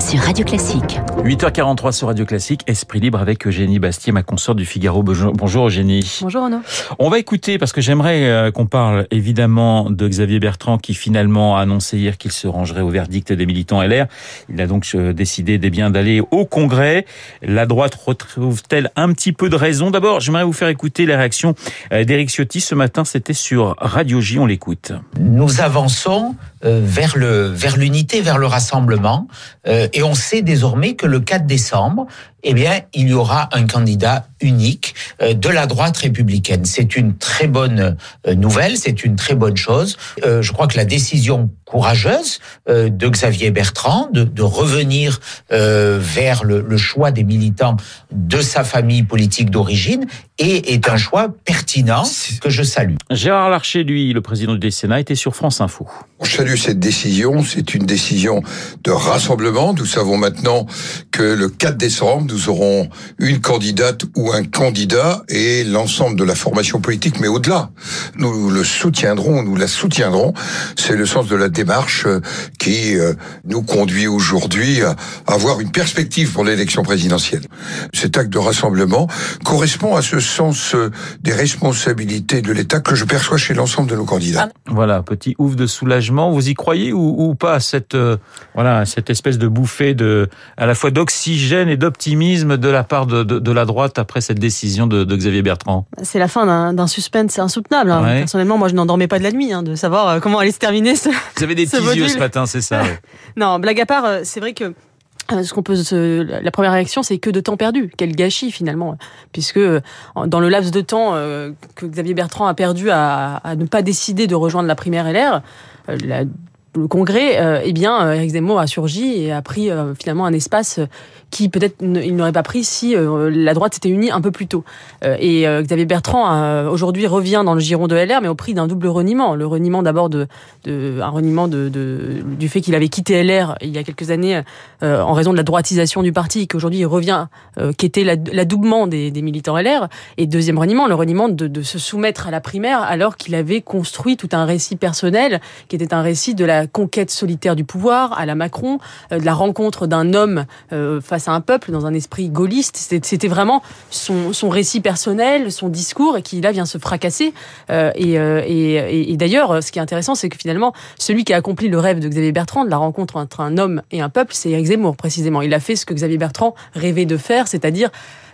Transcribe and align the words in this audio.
sur 0.00 0.20
Radio 0.20 0.44
Classique. 0.44 0.98
8h43 1.24 1.92
sur 1.92 2.08
Radio 2.08 2.24
Classique, 2.24 2.62
Esprit 2.66 3.00
libre 3.00 3.20
avec 3.20 3.46
Eugénie 3.46 3.78
Bastier, 3.78 4.12
ma 4.12 4.22
consorte 4.22 4.56
du 4.56 4.64
Figaro. 4.64 5.02
Bonjour 5.02 5.66
Eugénie. 5.66 6.18
Bonjour 6.22 6.44
Renaud. 6.44 6.62
On 6.98 7.10
va 7.10 7.18
écouter, 7.18 7.58
parce 7.58 7.72
que 7.72 7.82
j'aimerais 7.82 8.24
euh, 8.24 8.50
qu'on 8.50 8.64
parle 8.64 9.06
évidemment 9.10 9.90
de 9.90 10.08
Xavier 10.08 10.40
Bertrand 10.40 10.78
qui 10.78 10.94
finalement 10.94 11.58
a 11.58 11.60
annoncé 11.60 11.98
hier 11.98 12.16
qu'il 12.16 12.32
se 12.32 12.48
rangerait 12.48 12.80
au 12.80 12.88
verdict 12.88 13.32
des 13.32 13.44
militants 13.44 13.82
LR. 13.82 14.06
Il 14.48 14.60
a 14.62 14.66
donc 14.66 14.88
euh, 14.94 15.12
décidé 15.12 15.58
des 15.58 15.68
bien 15.68 15.90
d'aller 15.90 16.22
au 16.30 16.46
Congrès. 16.46 17.04
La 17.42 17.66
droite 17.66 17.94
retrouve-t-elle 17.94 18.90
un 18.96 19.12
petit 19.12 19.32
peu 19.32 19.50
de 19.50 19.56
raison? 19.56 19.90
D'abord, 19.90 20.20
j'aimerais 20.20 20.44
vous 20.44 20.54
faire 20.54 20.68
écouter 20.68 21.04
les 21.04 21.16
réactions 21.16 21.54
euh, 21.92 22.04
d'Éric 22.04 22.30
Ciotti. 22.30 22.62
Ce 22.62 22.74
matin, 22.74 23.04
c'était 23.04 23.34
sur 23.34 23.76
Radio 23.78 24.20
J, 24.22 24.38
on 24.38 24.46
l'écoute. 24.46 24.92
Nous 25.18 25.60
avançons 25.60 26.34
vers 26.62 27.16
le 27.16 27.46
vers 27.46 27.78
l'unité, 27.78 28.20
vers 28.20 28.36
le 28.36 28.46
rassemblement, 28.46 29.28
et 29.92 30.02
on 30.02 30.14
sait 30.14 30.42
désormais 30.42 30.94
que 30.94 31.06
le 31.06 31.20
4 31.20 31.46
décembre, 31.46 32.06
eh 32.42 32.54
bien, 32.54 32.80
il 32.94 33.08
y 33.08 33.12
aura 33.12 33.48
un 33.52 33.66
candidat 33.66 34.26
unique 34.40 34.94
euh, 35.22 35.34
de 35.34 35.48
la 35.48 35.66
droite 35.66 35.96
républicaine. 35.98 36.64
C'est 36.64 36.96
une 36.96 37.16
très 37.16 37.46
bonne 37.46 37.96
euh, 38.26 38.34
nouvelle, 38.34 38.76
c'est 38.76 39.04
une 39.04 39.16
très 39.16 39.34
bonne 39.34 39.56
chose. 39.56 39.96
Euh, 40.24 40.42
je 40.42 40.52
crois 40.52 40.66
que 40.66 40.76
la 40.76 40.84
décision 40.84 41.50
courageuse 41.64 42.40
de 42.68 43.08
Xavier 43.08 43.52
Bertrand 43.52 44.08
de, 44.12 44.24
de 44.24 44.42
revenir 44.42 45.20
vers 45.50 46.42
le, 46.42 46.62
le, 46.68 46.76
choix 46.76 47.12
des 47.12 47.22
militants 47.22 47.76
de 48.10 48.40
sa 48.40 48.64
famille 48.64 49.04
politique 49.04 49.50
d'origine 49.50 50.04
est, 50.38 50.68
est 50.68 50.88
un 50.88 50.96
choix 50.96 51.28
pertinent 51.44 52.02
que 52.40 52.50
je 52.50 52.64
salue. 52.64 52.96
Gérard 53.10 53.50
Larcher, 53.50 53.84
lui, 53.84 54.12
le 54.12 54.20
président 54.20 54.56
du 54.56 54.70
Sénat, 54.72 54.98
était 54.98 55.14
sur 55.14 55.36
France 55.36 55.60
Info. 55.60 55.86
Je 56.22 56.36
salue 56.36 56.56
cette 56.56 56.80
décision. 56.80 57.44
C'est 57.44 57.72
une 57.74 57.86
décision 57.86 58.42
de 58.82 58.90
rassemblement. 58.90 59.72
Nous 59.72 59.86
savons 59.86 60.16
maintenant 60.16 60.66
que 61.12 61.22
le 61.22 61.48
4 61.48 61.76
décembre, 61.76 62.26
nous 62.30 62.48
aurons 62.48 62.88
une 63.18 63.40
candidate 63.40 64.04
ou 64.16 64.32
un 64.32 64.44
candidat 64.44 65.22
et 65.28 65.64
l'ensemble 65.64 66.16
de 66.16 66.24
la 66.24 66.34
formation 66.34 66.80
politique, 66.80 67.20
mais 67.20 67.28
au-delà. 67.28 67.70
Nous 68.16 68.50
le 68.50 68.64
soutiendrons, 68.64 69.42
nous 69.42 69.56
la 69.56 69.66
soutiendrons. 69.66 70.32
C'est 70.76 70.96
le 70.96 71.06
sens 71.06 71.28
de 71.28 71.36
la 71.36 71.48
démarche 71.48 72.04
euh, 72.06 72.20
qui 72.58 72.96
euh, 72.96 73.14
nous 73.44 73.62
conduit 73.62 74.06
aujourd'hui 74.06 74.82
à 74.82 74.96
avoir 75.26 75.60
une 75.60 75.70
perspective 75.70 76.32
pour 76.32 76.44
l'élection 76.44 76.82
présidentielle. 76.82 77.42
Cet 77.92 78.16
acte 78.16 78.30
de 78.30 78.38
rassemblement 78.38 79.08
correspond 79.44 79.96
à 79.96 80.02
ce 80.02 80.20
sens 80.20 80.74
euh, 80.74 80.90
des 81.20 81.32
responsabilités 81.32 82.42
de 82.42 82.52
l'État 82.52 82.80
que 82.80 82.94
je 82.94 83.04
perçois 83.04 83.38
chez 83.38 83.54
l'ensemble 83.54 83.90
de 83.90 83.96
nos 83.96 84.04
candidats. 84.04 84.48
Voilà, 84.66 85.02
petit 85.02 85.34
ouf 85.38 85.56
de 85.56 85.66
soulagement. 85.66 86.30
Vous 86.30 86.48
y 86.48 86.54
croyez 86.54 86.92
ou, 86.92 87.34
pas 87.34 87.60
cette 87.60 87.96
voilà 88.54 88.84
cette 88.84 89.08
espèce 89.08 89.38
de 89.38 89.46
bouffée 89.46 89.94
de 89.94 90.28
à 90.56 90.66
la 90.66 90.74
fois 90.74 90.90
d'oxygène 90.90 91.68
et 91.68 91.76
d'optimisme 91.76 92.19
de 92.20 92.68
la 92.68 92.84
part 92.84 93.06
de, 93.06 93.22
de, 93.22 93.38
de, 93.38 93.52
la 93.52 93.64
droite 93.64 93.98
après 93.98 94.20
cette 94.20 94.38
décision 94.38 94.86
de, 94.86 95.04
de 95.04 95.16
Xavier 95.16 95.42
Bertrand 95.42 95.86
C'est 96.02 96.18
la 96.18 96.28
fin 96.28 96.72
d'un 96.72 96.86
suspense 96.86 97.38
insoutenable. 97.38 97.90
Hein. 97.90 98.04
Ouais. 98.04 98.18
Personnellement, 98.20 98.58
moi, 98.58 98.68
je 98.68 98.74
n'endormais 98.74 99.08
pas 99.08 99.18
de 99.18 99.24
la 99.24 99.32
nuit 99.32 99.52
hein, 99.52 99.62
de 99.62 99.74
savoir 99.74 100.08
euh, 100.08 100.20
comment 100.20 100.38
allait 100.38 100.52
se 100.52 100.58
terminer 100.58 100.96
ce. 100.96 101.08
Vous 101.36 101.42
avez 101.42 101.54
des 101.54 101.66
petits 101.66 101.98
yeux 101.98 102.08
ce 102.08 102.18
matin, 102.18 102.46
c'est 102.46 102.60
ça. 102.60 102.82
Ouais. 102.82 102.98
non, 103.36 103.58
blague 103.58 103.80
à 103.80 103.86
part, 103.86 104.04
euh, 104.04 104.20
c'est 104.24 104.40
vrai 104.40 104.52
que 104.52 104.74
ce 105.30 105.52
qu'on 105.54 105.62
peut 105.62 105.76
se... 105.76 106.22
la 106.42 106.50
première 106.50 106.72
réaction 106.72 107.04
c'est 107.04 107.18
que 107.18 107.30
de 107.30 107.38
temps 107.38 107.56
perdu 107.56 107.92
quel 107.96 108.16
gâchis 108.16 108.50
finalement 108.50 108.96
puisque 109.30 109.60
dans 110.26 110.40
le 110.40 110.48
laps 110.48 110.72
de 110.72 110.80
temps 110.80 111.12
que 111.12 111.86
Xavier 111.86 112.14
Bertrand 112.14 112.48
a 112.48 112.54
perdu 112.54 112.90
à, 112.90 113.36
à 113.36 113.54
ne 113.54 113.64
pas 113.64 113.82
décider 113.82 114.26
de 114.26 114.34
rejoindre 114.34 114.66
la 114.66 114.74
primaire 114.74 115.04
LR 115.12 115.42
la 115.86 116.24
le 116.76 116.86
congrès, 116.86 117.40
euh, 117.40 117.60
eh 117.64 117.72
bien, 117.72 118.12
Eric 118.12 118.30
Zemmour 118.30 118.60
a 118.60 118.66
surgi 118.66 119.24
et 119.24 119.32
a 119.32 119.42
pris 119.42 119.70
euh, 119.70 119.94
finalement 119.94 120.26
un 120.26 120.32
espace 120.32 120.80
qui 121.30 121.48
peut-être 121.48 121.76
il 121.80 122.16
n'aurait 122.16 122.32
pas 122.32 122.42
pris 122.42 122.64
si 122.64 122.94
euh, 122.94 123.30
la 123.32 123.54
droite 123.54 123.74
s'était 123.74 123.88
unie 123.88 124.10
un 124.10 124.20
peu 124.20 124.30
plus 124.30 124.46
tôt. 124.46 124.64
Euh, 125.04 125.16
et 125.18 125.46
euh, 125.46 125.62
Xavier 125.62 125.86
Bertrand 125.86 126.66
aujourd'hui 126.68 127.06
revient 127.06 127.42
dans 127.44 127.54
le 127.54 127.60
giron 127.60 127.86
de 127.86 127.94
LR, 127.94 128.20
mais 128.20 128.28
au 128.28 128.34
prix 128.34 128.54
d'un 128.54 128.66
double 128.66 128.88
reniement. 128.88 129.34
Le 129.34 129.46
reniement 129.46 129.82
d'abord 129.82 130.10
de, 130.10 130.26
de, 130.64 130.98
un 131.00 131.08
reniement 131.08 131.48
de, 131.48 131.68
de 131.68 132.22
du 132.38 132.48
fait 132.48 132.60
qu'il 132.60 132.74
avait 132.74 132.88
quitté 132.88 133.22
LR 133.22 133.56
il 133.60 133.70
y 133.70 133.78
a 133.78 133.82
quelques 133.82 134.10
années 134.10 134.42
en 134.82 135.12
raison 135.12 135.32
de 135.32 135.36
la 135.36 135.42
droitisation 135.42 136.02
du 136.02 136.12
parti, 136.12 136.46
qu'aujourd'hui 136.48 136.80
il 136.80 136.86
revient 136.86 137.26
quêter 137.76 138.04
l'adoubement 138.04 138.86
des, 138.86 139.10
des 139.10 139.22
militants 139.22 139.58
LR. 139.58 139.88
Et 140.16 140.26
deuxième 140.26 140.58
reniement, 140.58 140.86
le 140.86 140.94
reniement 140.94 141.28
de, 141.28 141.46
de 141.46 141.62
se 141.62 141.78
soumettre 141.78 142.28
à 142.28 142.30
la 142.30 142.40
primaire 142.40 142.82
alors 142.82 143.16
qu'il 143.16 143.34
avait 143.34 143.60
construit 143.60 144.16
tout 144.16 144.28
un 144.32 144.44
récit 144.44 144.76
personnel 144.76 145.40
qui 145.68 145.76
était 145.76 145.94
un 145.94 146.02
récit 146.02 146.34
de 146.34 146.44
la 146.44 146.59
conquête 146.66 147.10
solitaire 147.10 147.56
du 147.56 147.64
pouvoir 147.64 148.18
à 148.18 148.26
la 148.26 148.34
Macron, 148.34 148.78
de 149.10 149.24
la 149.24 149.34
rencontre 149.34 149.86
d'un 149.86 150.14
homme 150.14 150.44
face 151.02 151.28
à 151.28 151.32
un 151.32 151.40
peuple 151.40 151.72
dans 151.72 151.86
un 151.86 151.94
esprit 151.94 152.28
gaulliste. 152.28 152.76
C'était 152.76 153.28
vraiment 153.28 153.62
son, 153.90 154.32
son, 154.32 154.48
récit 154.48 154.80
personnel, 154.80 155.52
son 155.52 155.68
discours, 155.68 156.16
et 156.16 156.22
qui 156.22 156.40
là 156.40 156.52
vient 156.52 156.66
se 156.66 156.78
fracasser. 156.78 157.32
Euh, 157.70 157.90
et, 157.94 158.18
euh, 158.18 158.42
et, 158.46 159.12
et 159.12 159.16
d'ailleurs, 159.16 159.62
ce 159.62 159.72
qui 159.72 159.78
est 159.78 159.82
intéressant, 159.82 160.14
c'est 160.14 160.28
que 160.28 160.36
finalement, 160.36 160.72
celui 160.98 161.24
qui 161.24 161.32
a 161.32 161.36
accompli 161.36 161.68
le 161.68 161.78
rêve 161.78 162.00
de 162.00 162.08
Xavier 162.08 162.32
Bertrand, 162.32 162.64
de 162.64 162.70
la 162.70 162.76
rencontre 162.76 163.16
entre 163.16 163.40
un 163.40 163.58
homme 163.58 163.82
et 163.90 164.00
un 164.00 164.08
peuple, 164.08 164.34
c'est 164.34 164.50
Eric 164.50 164.66
Zemmour 164.66 164.96
précisément. 164.96 165.42
Il 165.42 165.54
a 165.54 165.60
fait 165.60 165.76
ce 165.76 165.86
que 165.86 165.94
Xavier 165.94 166.18
Bertrand 166.18 166.54
rêvait 166.74 167.06
de 167.06 167.16
faire, 167.16 167.48
c'est-à-dire 167.48 167.90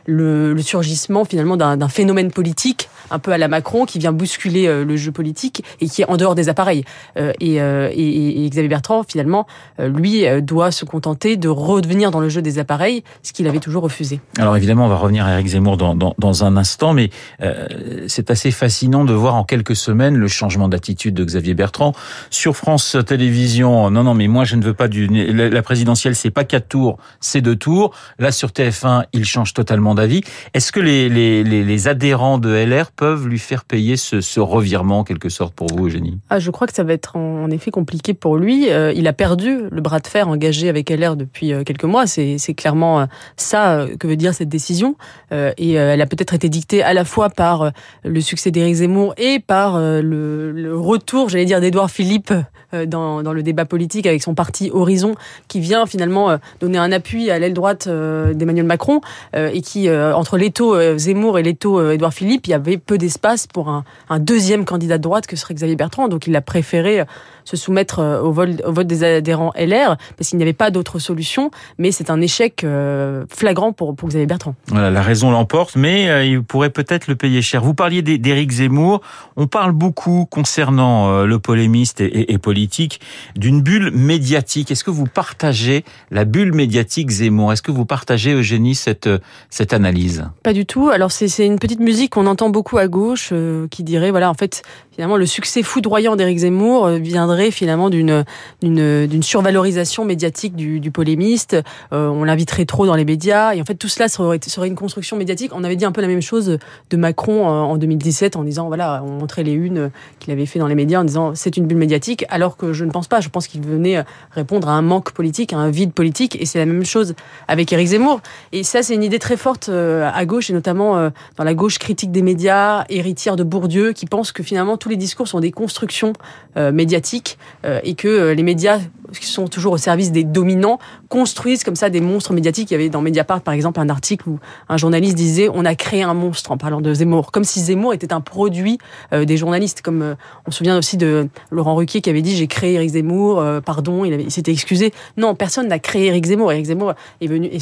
le, 0.07 0.55
le, 0.55 0.63
surgissement 0.63 1.25
finalement 1.25 1.57
d'un 1.57 1.89
phénomène 1.89 2.31
politique 2.31 2.89
un 3.11 3.19
peu 3.19 3.33
à 3.33 3.39
la 3.39 3.49
Macron 3.49 3.85
qui 3.85 3.99
vient 3.99 4.13
bousculer 4.13 4.67
euh, 4.67 4.85
le 4.85 4.97
jeu 4.97 5.13
politique 5.13 5.65
et 5.81 5.89
qui 5.89 6.03
est 6.03 6.07
en 6.07 6.17
dehors 6.17 6.35
des 6.35 6.49
appareils. 6.49 6.85
Euh, 7.17 7.33
et, 7.41 7.61
euh, 7.61 7.91
et, 7.93 8.45
et, 8.45 8.51
Xavier 8.51 8.69
Bertrand 8.69 9.03
finalement 9.03 9.47
lui 9.79 10.25
doit 10.43 10.71
se 10.71 10.85
contenter 10.85 11.37
de 11.37 11.49
revenir 11.49 12.11
dans 12.11 12.21
le 12.21 12.29
jeu 12.29 12.43
des 12.43 12.59
appareils, 12.59 13.03
ce 13.23 13.33
qu'il 13.33 13.47
avait 13.47 13.59
toujours 13.59 13.83
refusé. 13.83 14.21
Alors 14.39 14.57
évidemment 14.57 14.87
on 14.87 14.89
va 14.89 14.97
revenir 14.97 15.27
à 15.27 15.33
Eric 15.33 15.49
Zemmour 15.49 15.77
dans, 15.77 15.95
dans, 15.95 16.15
dans 16.19 16.45
un 16.45 16.57
instant, 16.57 16.95
mais 16.95 17.11
c'est 18.07 18.31
assez 18.31 18.51
fascinant 18.51 19.05
de 19.05 19.13
voir 19.13 19.35
en 19.35 19.45
quelques 19.45 19.77
semaines 19.77 20.17
le 20.17 20.29
changement 20.29 20.69
d'attitude 20.69 21.15
de 21.15 21.25
Xavier 21.25 21.55
Bertrand 21.55 21.93
sur 22.31 22.57
France 22.57 22.97
Télévisions. 23.07 23.91
Non 23.91 24.05
non 24.05 24.15
mais 24.15 24.29
moi 24.29 24.45
je 24.45 24.57
ne 24.57 24.63
veux 24.63 24.75
pas 24.75 24.89
du 24.89 25.07
la 25.07 25.63
présidentielle 25.63 26.15
c'est 26.15 26.31
pas 26.31 26.45
quatre 26.45 26.69
tours, 26.69 26.99
c'est 27.21 27.41
deux 27.41 27.57
tours. 27.57 27.93
Là 28.19 28.33
sur 28.33 28.51
TF1 28.51 29.05
il 29.13 29.25
change 29.25 29.53
totalement 29.53 29.95
d'avis. 29.97 30.21
Est-ce 30.55 30.71
que 30.71 30.79
les, 30.79 31.89
adhérents 31.89 32.39
de 32.39 32.51
LR 32.51 32.93
peuvent 32.93 33.27
lui 33.27 33.39
faire 33.39 33.65
payer 33.65 33.97
ce, 33.97 34.21
ce 34.21 34.41
revirement, 34.41 35.01
en 35.01 35.05
quelque 35.05 35.29
sorte, 35.29 35.55
pour 35.55 35.67
vous, 35.67 35.87
Eugénie? 35.87 36.19
Ah, 36.31 36.39
Je 36.39 36.51
crois 36.53 36.69
que 36.69 36.73
ça 36.73 36.85
va 36.85 36.93
être 36.93 37.17
en 37.17 37.51
effet 37.51 37.71
compliqué 37.71 38.15
pour 38.15 38.37
lui. 38.37 38.71
Euh, 38.71 38.93
il 38.95 39.07
a 39.09 39.13
perdu 39.13 39.59
le 39.71 39.81
bras 39.81 39.99
de 40.01 40.07
fer 40.07 40.29
engagé 40.29 40.69
avec 40.69 40.91
LR 40.91 41.17
depuis 41.17 41.53
euh, 41.53 41.65
quelques 41.65 41.85
mois. 41.85 42.07
C'est 42.07 42.55
clairement 42.55 43.01
euh, 43.01 43.05
ça 43.37 43.87
que 43.99 44.07
veut 44.07 44.17
dire 44.17 44.35
cette 44.35 44.49
décision. 44.49 44.97
et 45.33 45.73
elle 45.73 46.01
a 46.01 46.07
peut-être 46.07 46.35
été 46.35 46.49
dictée 46.49 46.83
à 46.83 46.95
la 46.95 47.05
fois 47.05 47.31
par 47.31 47.73
le 48.05 48.21
succès 48.21 48.51
d'Éric 48.51 48.77
Zemmour 48.77 49.15
et 49.17 49.41
par 49.41 49.79
le, 49.79 50.53
le 50.53 50.79
retour, 50.79 51.29
j'allais 51.29 51.45
dire, 51.45 51.61
d'Édouard 51.61 51.91
Philippe 51.91 52.33
dans, 52.87 53.23
dans, 53.23 53.33
le 53.33 53.43
débat 53.43 53.65
politique 53.65 54.07
avec 54.07 54.23
son 54.23 54.35
parti 54.35 54.71
Horizon, 54.73 55.15
qui 55.49 55.61
vient 55.61 55.87
finalement 55.87 56.37
donner 56.61 56.79
un 56.79 56.93
appui 56.93 57.31
à 57.31 57.39
l'aile 57.39 57.55
droite 57.55 57.89
d'Emmanuel 57.89 58.67
Macron 58.67 59.01
et 59.35 59.61
qui 59.61 59.89
euh, 59.89 60.15
entre 60.15 60.39
euh, 60.39 60.99
Zemmour 60.99 61.39
et 61.39 61.57
euh, 61.65 61.93
Édouard 61.93 62.13
Philippe, 62.13 62.47
il 62.47 62.51
y 62.51 62.55
avait 62.55 62.77
peu 62.77 62.99
d'espace 62.99 63.47
pour 63.47 63.69
un, 63.69 63.85
deuxième 64.19 64.65
candidat 64.65 64.99
de 64.99 65.03
droite 65.03 65.27
que 65.27 65.37
serait 65.37 65.55
Xavier 65.55 65.77
Bertrand. 65.77 66.09
Donc 66.09 66.27
il 66.27 66.37
a 66.37 66.41
préféré 66.41 67.03
se 67.45 67.57
soumettre 67.57 68.01
au, 68.25 68.33
vote 68.33 68.87
des 68.87 69.05
adhérents 69.05 69.53
LR 69.57 69.97
parce 70.17 70.31
qu'il 70.31 70.39
n'y 70.39 70.43
avait 70.43 70.53
pas 70.53 70.71
d'autre 70.71 70.99
solution. 70.99 71.51
Mais 71.79 71.93
c'est 71.93 72.11
un 72.11 72.21
échec 72.21 72.67
flagrant 73.31 73.73
pour, 73.73 73.95
pour 73.95 74.09
Xavier 74.09 74.27
Bertrand. 74.27 74.55
Voilà, 74.69 74.91
la 74.91 75.03
raison 75.03 75.31
l'emporte, 75.31 75.77
mais 75.77 76.29
il 76.29 76.43
pourrait 76.43 76.71
peut-être 76.71 77.07
le 77.07 77.15
payer 77.15 77.43
cher. 77.43 77.63
Vous 77.63 77.75
parliez 77.75 78.03
d'Éric 78.03 78.51
Zemmour. 78.51 79.01
On 79.37 79.47
parle 79.47 79.73
beaucoup 79.73 80.27
concernant 80.29 81.25
le 81.25 81.39
polémiste 81.39 82.01
et, 82.01 82.07
et, 82.07 82.33
et 82.33 82.39
politique 82.39 82.66
d'une 83.37 83.63
bulle 83.63 83.91
médiatique. 83.93 84.71
Est-ce 84.71 84.85
que 84.85 84.91
vous 84.91 85.07
partagez 85.07 85.85
la 86.11 86.25
bulle 86.25 86.53
médiatique 86.53 87.11
Zemmour? 87.11 87.53
Est-ce 87.53 87.63
que 87.63 87.73
vous 87.73 87.87
partagez, 87.87 88.33
Eugénie, 88.33 88.75
cette, 88.75 89.09
cette 89.51 89.73
analyse? 89.73 90.25
Pas 90.43 90.53
du 90.53 90.67
tout. 90.67 90.89
Alors 90.89 91.13
c'est 91.13 91.47
une 91.47 91.59
petite 91.59 91.81
musique 91.81 92.13
qu'on 92.13 92.27
entend 92.27 92.51
beaucoup 92.51 92.79
à 92.79 92.89
gauche 92.89 93.31
euh, 93.33 93.69
qui 93.69 93.83
dirait 93.83 94.11
voilà 94.11 94.31
en 94.31 94.35
fait 94.35 94.63
finalement 94.97 95.19
le 95.19 95.27
succès 95.27 95.63
foudroyant 95.63 96.17
d'Éric 96.17 96.39
Zemmour 96.39 96.87
euh, 96.87 96.97
viendrait 96.97 97.51
finalement 97.51 97.91
d'une 97.91 98.25
survalorisation 99.23 100.07
médiatique 100.07 100.57
du, 100.57 100.91
polémiste. 100.91 101.55
Euh, 101.93 102.09
on 102.09 102.25
l'inviterait 102.25 102.65
trop 102.65 102.87
dans 102.87 102.95
les 102.95 103.05
médias 103.05 103.55
et 103.55 103.61
en 103.61 103.65
fait 103.65 103.75
tout 103.75 103.89
cela 103.89 104.09
serait, 104.09 104.39
une 104.67 104.75
construction 104.75 105.19
médiatique. 105.19 105.53
On 105.55 105.65
avait 105.65 105.77
dit 105.77 105.85
un 105.85 105.93
peu 105.93 106.01
la 106.01 106.07
même 106.07 106.23
chose 106.23 106.59
de 106.91 106.97
Macron 106.97 107.47
en 107.47 107.77
2017 107.77 108.37
en 108.37 108.45
disant 108.45 108.69
voilà 108.69 109.03
on 109.05 109.11
montrait 109.11 109.43
les 109.43 109.53
unes 109.53 109.91
qu'il 110.19 110.33
avait 110.33 110.47
fait 110.47 110.59
dans 110.59 110.67
les 110.67 110.75
médias 110.75 111.01
en 111.01 111.05
disant 111.05 111.35
c'est 111.35 111.59
une 111.59 111.67
bulle 111.67 111.77
médiatique 111.77 112.25
alors 112.31 112.57
que 112.57 112.73
je 112.73 112.87
ne 112.87 112.91
pense 112.91 113.07
pas. 113.07 113.21
Je 113.21 113.29
pense 113.29 113.49
qu'il 113.49 113.61
venait 113.61 114.03
répondre 114.31 114.71
à 114.71 114.73
un 114.73 114.83
manque 114.83 115.13
politique, 115.13 115.53
à 115.53 115.59
un 115.59 115.69
vide 115.69 115.93
politique 115.93 116.41
et 116.41 116.47
c'est 116.47 116.59
la 116.59 116.67
même 116.67 116.87
chose 116.87 117.15
avec 117.49 117.71
Éric 117.71 117.89
Zemmour. 117.89 118.23
Et 118.53 118.63
ça 118.63 118.83
c'est 118.83 118.95
une 118.95 119.05
idée 119.05 119.19
très 119.19 119.37
forte 119.37 119.69
euh, 119.69 120.09
à 120.11 120.25
gauche 120.25 120.49
et 120.49 120.55
notamment 120.55 121.11
dans 121.37 121.45
la 121.45 121.55
gauche 121.55 121.79
critique 121.79 122.13
des 122.13 122.23
médias, 122.23 122.85
héritière 122.89 123.37
de 123.37 123.43
Bourdieu, 123.43 123.93
qui 123.93 124.07
pense 124.07 124.33
que 124.33 124.43
finalement 124.43 124.79
tous 124.87 124.91
les 124.91 124.97
discours 124.97 125.27
sont 125.27 125.41
des 125.41 125.51
constructions 125.51 126.13
euh, 126.57 126.71
médiatiques 126.71 127.39
et 127.83 127.97
que 127.97 128.31
les 128.31 128.43
médias 128.45 128.79
sont 129.13 129.49
toujours 129.49 129.73
au 129.73 129.79
service 129.79 130.13
des 130.13 130.23
dominants, 130.23 130.79
construisent 131.09 131.65
comme 131.65 131.77
ça 131.77 131.91
des 131.91 132.01
monstres 132.01 132.33
médiatiques. 132.33 132.71
Il 132.71 132.75
y 132.75 132.77
avait 132.77 132.89
dans 132.89 133.01
Mediapart, 133.01 133.41
par 133.41 133.55
exemple, 133.55 133.81
un 133.81 133.89
article 133.89 134.29
où 134.29 134.39
un 134.69 134.77
journaliste 134.77 135.17
disait 135.17 135.49
on 135.53 135.65
a 135.65 135.75
créé 135.75 136.03
un 136.03 136.15
monstre 136.15 136.53
en 136.53 136.57
parlant 136.57 136.81
de 136.81 136.93
Zemmour, 136.93 137.31
comme 137.31 137.45
si 137.45 137.61
Zemmour 137.61 137.95
était 137.95 138.13
un 138.13 138.21
produit 138.21 138.79
euh, 139.13 139.25
des 139.25 139.37
journalistes. 139.37 139.83
Comme 139.83 140.03
euh, 140.03 140.15
on 140.47 140.51
se 140.51 140.59
souvient 140.59 140.77
aussi 140.77 140.97
de 140.97 141.29
Laurent 141.51 141.75
Ruquier 141.75 142.01
qui 142.01 142.11
avait 142.11 142.23
dit 142.23 142.37
j'ai 142.37 142.47
créé 142.47 142.75
Eric 142.75 142.91
Zemmour, 142.91 143.41
euh, 143.41 143.61
pardon, 143.61 144.05
il, 144.05 144.31
s'était 144.31 144.53
excusé. 144.53 144.93
Non, 145.17 145.35
personne 145.35 145.69
n'a 145.69 145.79
créé 145.79 146.07
Eric 146.07 146.27
Zemmour. 146.27 146.53
Eric 146.53 146.67
Zemmour 146.67 146.95
est 147.21 147.27
venu 147.27 147.49
et 147.53 147.59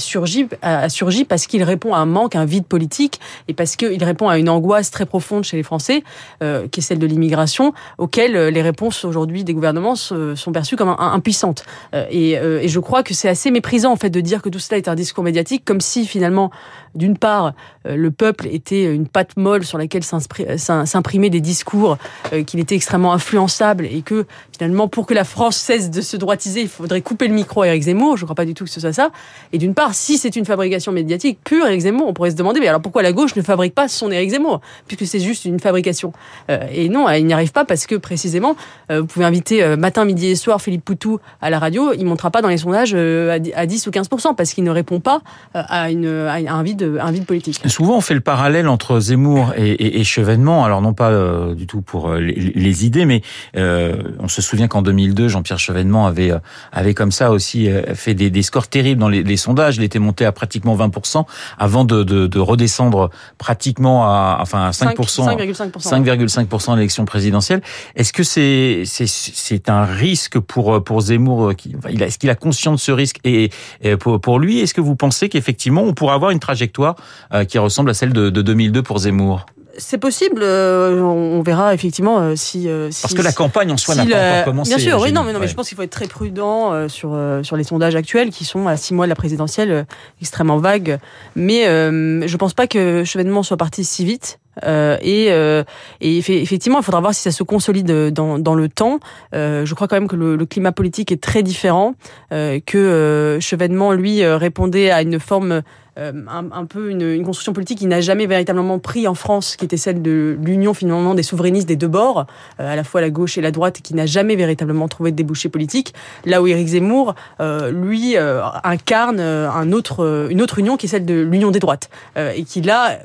a, 0.63 0.89
surgi 0.89 1.25
parce 1.25 1.47
qu'il 1.47 1.63
répond 1.63 1.95
à 1.95 1.99
un 1.99 2.07
manque, 2.07 2.37
un 2.37 2.45
vide 2.45 2.67
politique, 2.67 3.21
et 3.49 3.55
parce 3.55 3.77
qu'il 3.77 4.03
répond 4.03 4.29
à 4.29 4.39
une 4.39 4.49
angoisse 4.49 4.91
très 4.91 5.07
profonde 5.07 5.45
chez 5.45 5.57
les 5.57 5.63
Français, 5.63 6.03
qui 6.41 6.81
est 6.81 6.83
celle 6.83 6.99
de 6.99 7.07
l'immigration, 7.07 7.73
auquel 7.99 8.33
les 8.33 8.63
réponses 8.63 9.05
aujourd'hui 9.05 9.45
des 9.45 9.55
gouvernements 9.55 9.97
sont 9.97 10.53
perçues 10.53 10.77
comme 10.77 10.95
impuissantes. 10.99 11.65
Et, 12.11 12.33
et 12.33 12.69
je 12.69 12.81
crois 12.81 13.03
que 13.03 13.15
c'est 13.15 13.29
assez 13.35 13.51
méprisant 13.51 13.91
en 13.91 13.97
fait 13.97 14.11
de 14.11 14.21
dire 14.21 14.41
que 14.43 14.49
tout 14.49 14.61
cela 14.61 14.79
est 14.79 14.87
un 14.87 14.95
discours 14.95 15.25
médiatique, 15.25 15.65
comme 15.65 15.81
si 15.81 16.07
finalement, 16.07 16.53
d'une 16.95 17.19
part, 17.19 17.53
euh, 17.87 17.97
le 17.97 18.13
peuple 18.13 18.47
était 18.47 18.85
une 18.95 19.09
pâte 19.09 19.37
molle 19.37 19.65
sur 19.65 19.77
laquelle 19.77 20.05
s'im- 20.05 20.87
s'imprimaient 20.87 21.31
des 21.31 21.41
discours, 21.41 21.99
euh, 22.33 22.45
qu'il 22.45 22.61
était 22.61 22.77
extrêmement 22.77 23.13
influençable 23.13 23.87
et 23.87 24.03
que 24.03 24.25
finalement, 24.53 24.87
pour 24.87 25.07
que 25.07 25.15
la 25.15 25.25
France 25.25 25.57
cesse 25.57 25.91
de 25.91 26.01
se 26.01 26.17
droitiser, 26.17 26.61
il 26.61 26.69
faudrait 26.69 27.01
couper 27.01 27.27
le 27.27 27.35
micro 27.35 27.63
à 27.63 27.67
Eric 27.67 27.83
Zemmour. 27.83 28.17
Je 28.17 28.23
ne 28.23 28.27
crois 28.27 28.37
pas 28.37 28.45
du 28.45 28.55
tout 28.55 28.63
que 28.65 28.71
ce 28.71 28.79
soit 28.79 28.93
ça. 28.93 29.11
Et 29.53 29.59
d'une 29.59 29.75
part, 29.75 29.95
si 29.95 30.17
c'est 30.17 30.37
une 30.37 30.45
fabrication 30.45 30.93
médiatique 30.93 31.41
pure, 31.43 31.67
Eric 31.67 31.81
Zemmour, 31.81 32.07
on 32.07 32.15
pourrait 32.15 32.31
se 32.31 32.37
demander, 32.37 32.61
mais 32.61 32.69
alors 32.69 32.81
pourquoi 32.81 33.03
la 33.03 33.13
gauche 33.13 33.35
ne 33.35 33.43
fabrique 33.43 33.75
pas 33.75 33.89
son 33.89 34.13
Eric 34.13 34.31
Zemmour, 34.31 34.61
puisque 34.87 35.07
c'est 35.07 35.19
juste 35.21 35.45
une 35.45 35.59
fabrication? 35.59 36.13
Euh, 36.51 36.67
et 36.73 36.89
non, 36.89 37.11
il 37.11 37.27
n'y 37.27 37.33
arrive 37.33 37.51
pas 37.51 37.65
parce 37.65 37.87
que 37.87 37.97
précisément, 37.97 38.55
euh, 38.93 39.01
vous 39.01 39.07
pouvez 39.07 39.25
inviter 39.25 39.65
euh, 39.65 39.77
matin, 39.77 40.05
midi 40.05 40.29
et 40.29 40.37
soir 40.37 40.63
Philippe 40.63 40.85
Poutou 40.85 41.19
à 41.43 41.51
la 41.51 41.59
radio, 41.59 41.93
il 41.93 42.05
ne 42.05 42.09
montera 42.09 42.31
pas 42.31 42.41
dans 42.41 42.49
les 42.49 42.59
sondages 42.59 42.93
euh, 42.95 43.24
à 43.31 43.39
dix- 43.39 43.53
à 43.55 43.67
10 43.67 43.87
ou 43.87 43.91
15 43.91 44.09
parce 44.37 44.53
qu'il 44.55 44.65
ne 44.65 44.71
répond 44.71 45.01
pas 45.01 45.21
euh, 45.57 45.63
à, 45.69 45.91
une, 45.91 46.07
à 46.07 46.35
un 46.35 46.63
vide, 46.63 46.99
un 47.01 47.11
vide 47.11 47.27
politique. 47.27 47.61
Souvent, 47.67 47.97
on 47.97 48.01
fait 48.01 48.15
le 48.15 48.21
parallèle 48.21 48.69
entre 48.69 49.01
Zemmour 49.01 49.53
et, 49.57 49.71
et, 49.71 50.01
et 50.01 50.05
Chevènement. 50.05 50.65
Alors, 50.65 50.81
non 50.83 50.93
pas 50.95 51.11
euh, 51.11 51.55
du 51.55 51.67
tout 51.67 51.81
pour 51.83 52.11
euh, 52.11 52.21
les, 52.21 52.35
les 52.35 52.87
idées, 52.87 53.05
mais 53.07 53.23
euh, 53.57 54.03
on 54.19 54.29
se 54.29 54.43
souvient 54.43 54.69
qu'en 54.69 54.83
2002, 54.83 55.29
Jean-Pierre 55.29 55.59
Chevènement 55.59 56.07
avait 56.07 56.33
avait 56.73 56.95
comme 56.95 57.13
ça 57.13 57.31
aussi 57.31 57.69
fait 57.95 58.15
des, 58.15 58.31
des 58.31 58.43
scores 58.43 58.69
terribles 58.69 59.01
dans 59.01 59.09
les, 59.09 59.23
les 59.23 59.37
sondages. 59.37 59.77
Il 59.77 59.83
était 59.83 59.99
monté 59.99 60.25
à 60.25 60.33
pratiquement 60.33 60.77
20% 60.77 61.25
avant 61.59 61.85
de, 61.85 62.03
de, 62.03 62.27
de 62.27 62.39
redescendre 62.39 63.11
pratiquement 63.39 64.05
à 64.05 64.39
enfin 64.41 64.67
à 64.67 64.71
5%. 64.71 64.95
5,5%. 65.37 66.05
5,5% 66.05 66.73
à 66.73 66.77
l'élection 66.77 67.05
présidentielle. 67.05 67.63
Est-ce 67.97 68.13
que 68.13 68.23
c'est 68.23 68.83
c'est 68.87 69.07
c'est 69.09 69.69
un 69.69 69.85
risque 69.85 70.39
pour 70.39 70.83
pour 70.85 71.01
Zemmour 71.01 71.55
qui- 71.57 71.75
Est-ce 72.01 72.19
qu'il 72.19 72.31
a 72.31 72.35
conscience 72.35 72.81
de 72.81 72.85
ce 72.85 72.93
risque 72.93 73.14
et, 73.25 73.51
et 73.83 73.97
pour 73.97 74.21
pour 74.21 74.39
lui 74.39 74.61
Est-ce 74.61 74.75
que 74.75 74.81
vous 74.81 74.97
pensez 74.97 75.29
qu'effectivement 75.29 75.83
on 75.83 75.95
pourrait 75.95 76.15
avoir 76.15 76.31
une 76.31 76.41
trajectoire 76.41 76.97
euh, 77.33 77.45
qui 77.45 77.59
ressemble 77.59 77.91
à 77.91 77.95
celle 77.95 78.13
de, 78.13 78.31
de 78.31 78.43
2002 78.43 78.83
pour 78.83 78.99
Zemmour? 78.99 79.47
C'est 79.77 79.99
possible, 79.99 80.41
euh, 80.45 81.01
on 81.01 81.43
verra 81.43 81.75
effectivement 81.75 82.21
euh, 82.21 82.37
si, 82.37 82.69
euh, 82.69 82.93
si- 82.93 83.03
Parce 83.03 83.13
que 83.15 83.23
la 83.23 83.33
campagne 83.33 83.73
en 83.73 83.77
soi 83.77 83.97
n'a 83.97 84.07
pas 84.07 84.31
encore 84.31 84.45
commencé. 84.45 84.69
Bien 84.71 84.79
sûr, 84.79 85.01
oui, 85.01 85.11
non, 85.11 85.25
mais, 85.25 85.33
non, 85.33 85.41
mais 85.41 85.47
Ouais. 85.47 85.51
je 85.51 85.55
pense 85.57 85.67
qu'il 85.67 85.75
faut 85.77 85.83
être 85.83 85.91
très 85.91 86.07
prudent 86.07 86.73
euh, 86.73 86.87
sur 86.89 87.11
euh, 87.13 87.43
sur 87.43 87.57
les 87.57 87.65
sondages 87.65 87.97
actuels 87.97 88.31
qui 88.31 88.45
sont 88.45 88.69
à 88.69 88.77
six 88.77 88.95
mois 88.95 89.07
de 89.07 89.09
la 89.09 89.17
présidentielle, 89.17 89.71
euh, 89.73 89.83
extrêmement 90.21 90.59
vagues. 90.59 91.01
Mais 91.35 91.67
euh, 91.67 92.25
je 92.25 92.37
pense 92.37 92.55
pas 92.55 92.69
que 92.69 93.03
Chevènement 93.03 93.43
soit 93.43 93.57
parti 93.57 93.83
si 93.85 94.05
vite. 94.05 94.39
Euh, 94.63 94.97
et, 95.03 95.33
euh, 95.33 95.65
et 96.01 96.21
effe- 96.21 96.31
effectivement, 96.41 96.79
il 96.79 96.85
faudra 96.85 97.01
voir 97.01 97.15
si 97.15 97.23
ça 97.23 97.33
se 97.33 97.43
consolide 97.43 98.11
dans, 98.13 98.39
dans 98.39 98.55
le 98.55 98.69
temps. 98.69 99.01
Euh, 99.35 99.67
je 99.67 99.75
crois 99.75 99.89
quand 99.89 99.97
même 99.97 100.09
que 100.09 100.17
le, 100.17 100.37
le 100.37 100.47
climat 100.47 100.73
politique 100.73 101.11
est 101.11 101.21
très 101.21 101.43
différent, 101.43 101.95
euh, 102.33 102.61
que 102.65 102.79
euh, 102.79 103.41
Chevènement, 103.41 103.93
lui, 103.93 104.23
euh, 104.23 104.37
répondait 104.37 104.91
à 104.91 105.03
une 105.03 105.19
forme 105.19 105.63
euh, 105.97 106.13
un, 106.29 106.51
un 106.51 106.65
peu 106.65 106.91
une, 106.91 107.03
une 107.03 107.25
construction 107.25 107.53
politique 107.53 107.79
qui 107.79 107.87
n'a 107.87 108.01
jamais 108.01 108.27
véritablement 108.27 108.79
pris 108.79 109.07
en 109.07 109.15
France, 109.15 109.57
qui 109.57 109.65
était 109.65 109.77
celle 109.77 110.03
de 110.03 110.37
l'union 110.43 110.75
finalement 110.75 111.15
des 111.15 111.23
souverainistes 111.23 111.69
des 111.69 111.77
deux 111.77 111.89
bords, 111.89 112.27
euh, 112.61 112.73
à 112.73 112.77
la 112.77 112.85
fois 112.85 113.01
la 113.01 113.11
gauche 113.11 113.39
et 113.39 113.41
la 113.41 113.51
droite, 113.51 113.81
qui 113.83 113.95
n'a 113.95 114.07
jamais 114.07 114.37
véritablement 114.37 114.89
trouvé 114.89 115.11
de 115.13 115.17
débouché 115.17 115.49
politique. 115.49 115.95
Là 116.25 116.43
où 116.43 116.47
Éric 116.47 116.69
Zemmour, 116.69 117.15
euh, 117.41 117.71
lui, 117.71 118.17
euh, 118.17 118.43
incarne 118.65 119.19
euh, 119.21 119.51
un 119.51 119.73
autre, 119.73 120.05
euh, 120.05 120.29
une 120.31 120.43
autre 120.43 120.59
union 120.59 120.77
qui 120.77 120.87
est 120.87 120.89
celle 120.89 121.07
de 121.07 121.21
l'union 121.21 121.51
des 121.51 121.61
droites, 121.61 121.91
euh, 122.17 122.33
et 122.35 122.45
qui 122.45 122.61
là 122.61 122.99